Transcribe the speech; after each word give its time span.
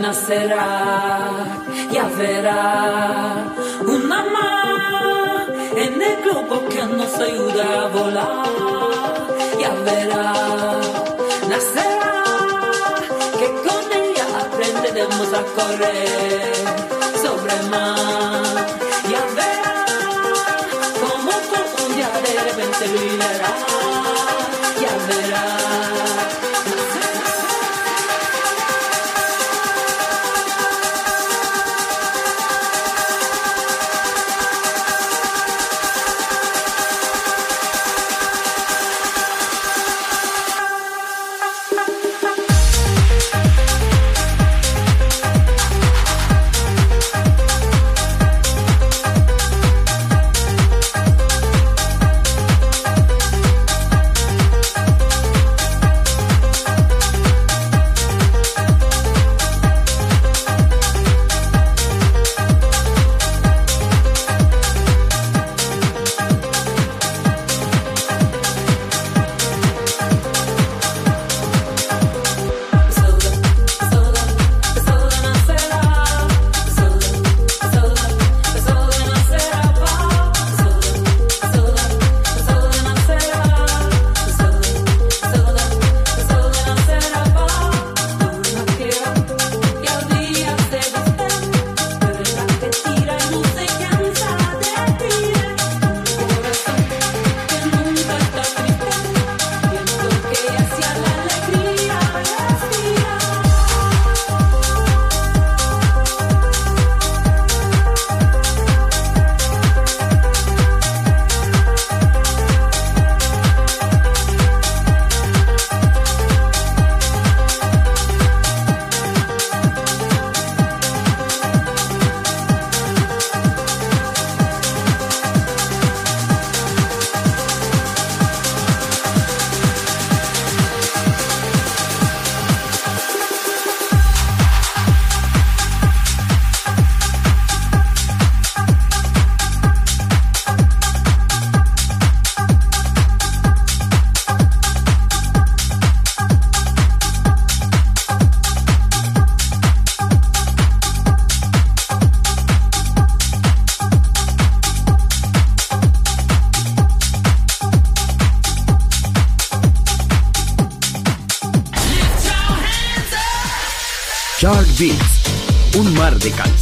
Nacerá, 0.00 1.30
ya 1.90 2.04
verá 2.18 3.44
una 3.86 4.22
más 4.24 5.48
en 5.76 6.02
el 6.02 6.22
globo 6.22 6.68
que 6.68 6.82
nos 6.84 7.14
ayuda 7.18 7.84
a 7.84 7.88
volar, 7.88 9.26
ya 9.58 9.72
verá, 9.84 10.32
nacerá, 11.48 12.14
que 13.38 13.46
con 13.66 13.84
ella 14.02 14.26
aprenderemos 14.44 15.32
a 15.32 15.42
correr 15.56 16.54
sobre 17.22 17.56
mar, 17.70 18.66
ya 19.10 19.22
verá, 19.38 19.86
como 21.00 21.30
todo 21.52 21.86
un 21.86 21.94
día 21.94 22.10
de 22.24 22.32
repente 22.44 22.86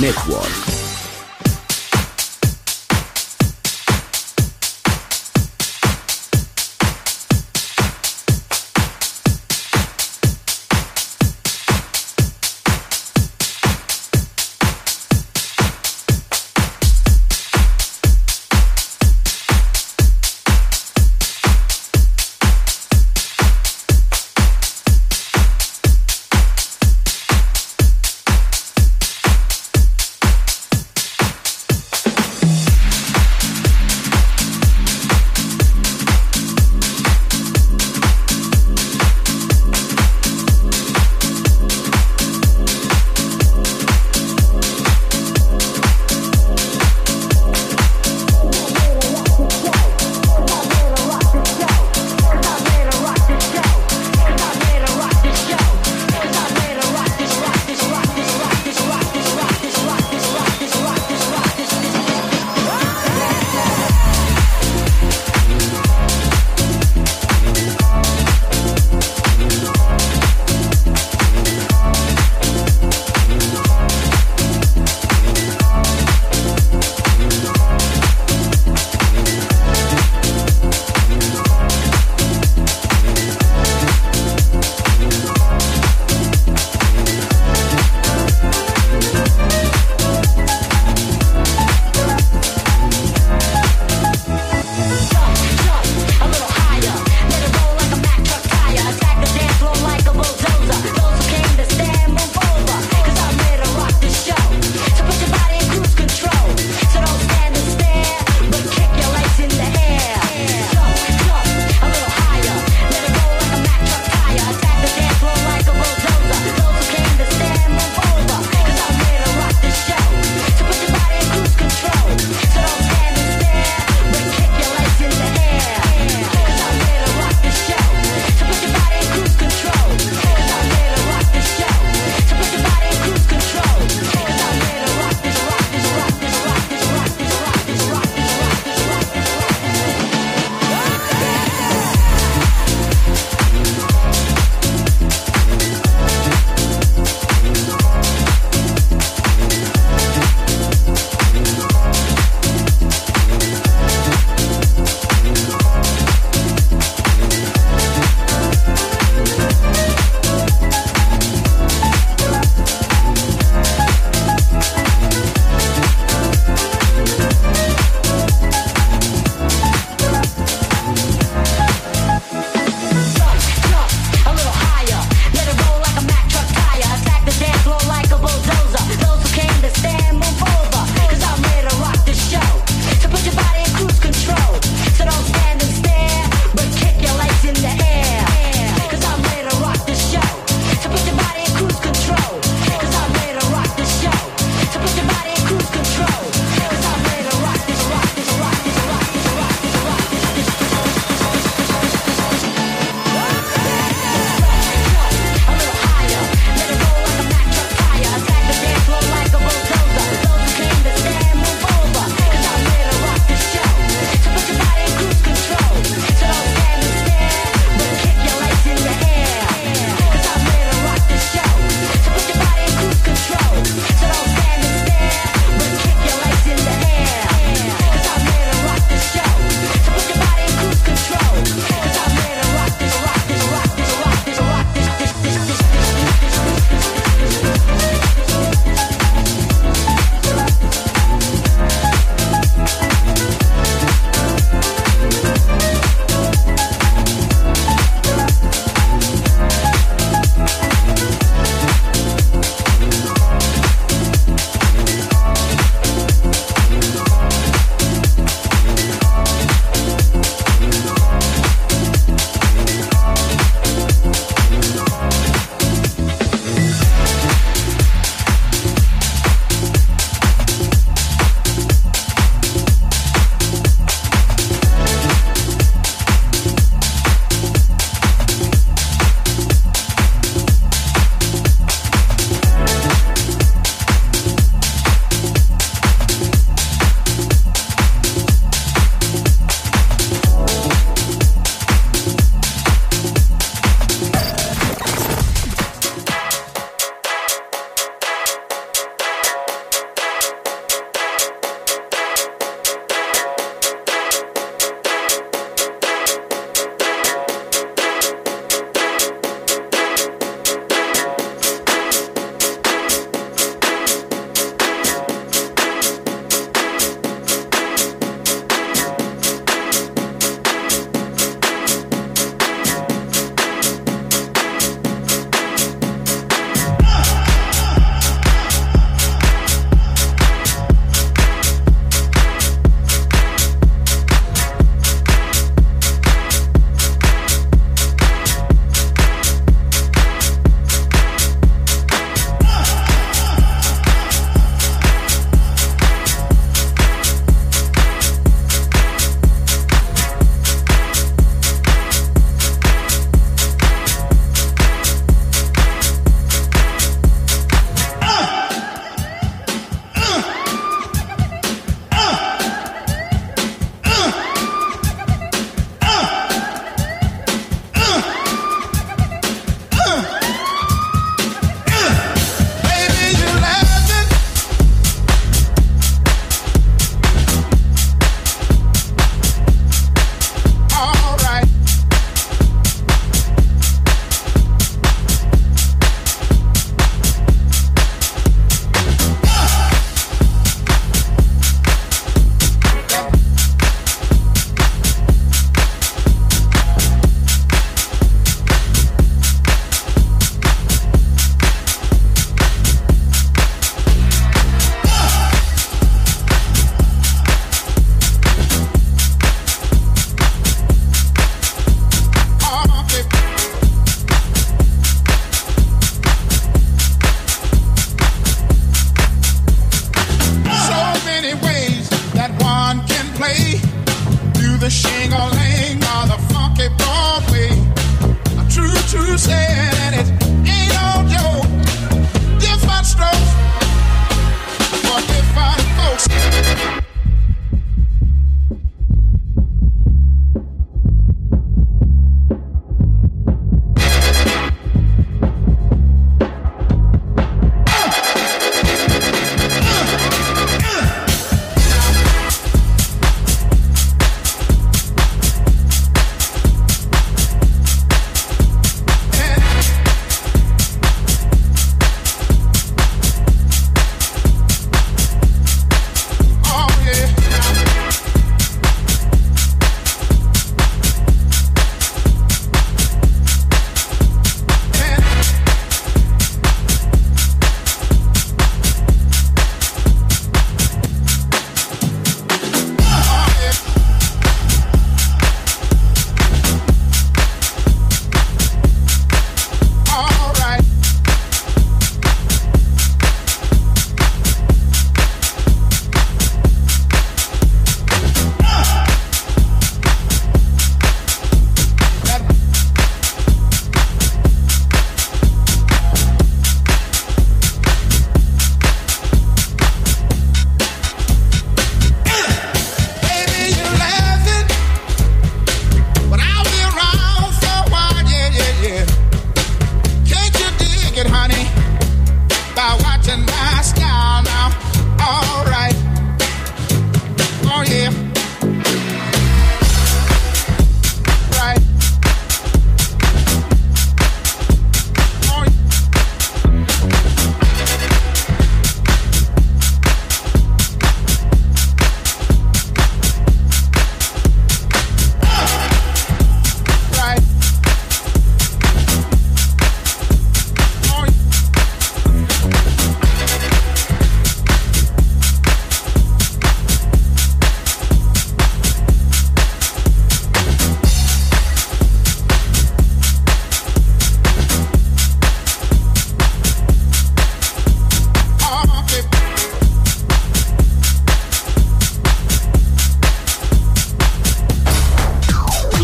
Network. 0.00 0.47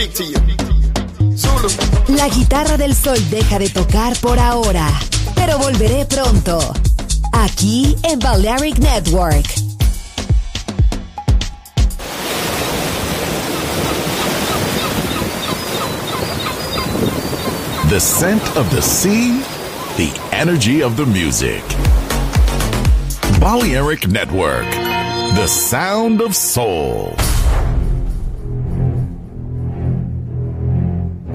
Speak 0.00 0.14
to 0.14 0.24
you. 0.24 1.36
Zulu. 1.36 1.68
La 2.16 2.28
guitarra 2.28 2.76
del 2.76 2.94
sol 2.94 3.18
deja 3.30 3.58
de 3.58 3.68
tocar 3.68 4.16
por 4.20 4.38
ahora, 4.38 4.88
pero 5.34 5.58
volveré 5.58 6.06
pronto. 6.06 6.58
Aquí 7.32 7.96
en 8.04 8.18
Balearic 8.18 8.78
Network. 8.78 9.46
The 17.88 17.98
scent 17.98 18.42
of 18.56 18.70
the 18.70 18.80
sea, 18.80 19.42
the 19.96 20.10
energy 20.32 20.82
of 20.82 20.96
the 20.96 21.04
music. 21.04 21.62
Balearic 23.40 24.06
Network, 24.06 24.70
the 25.34 25.46
sound 25.46 26.22
of 26.22 26.34
soul. 26.34 27.19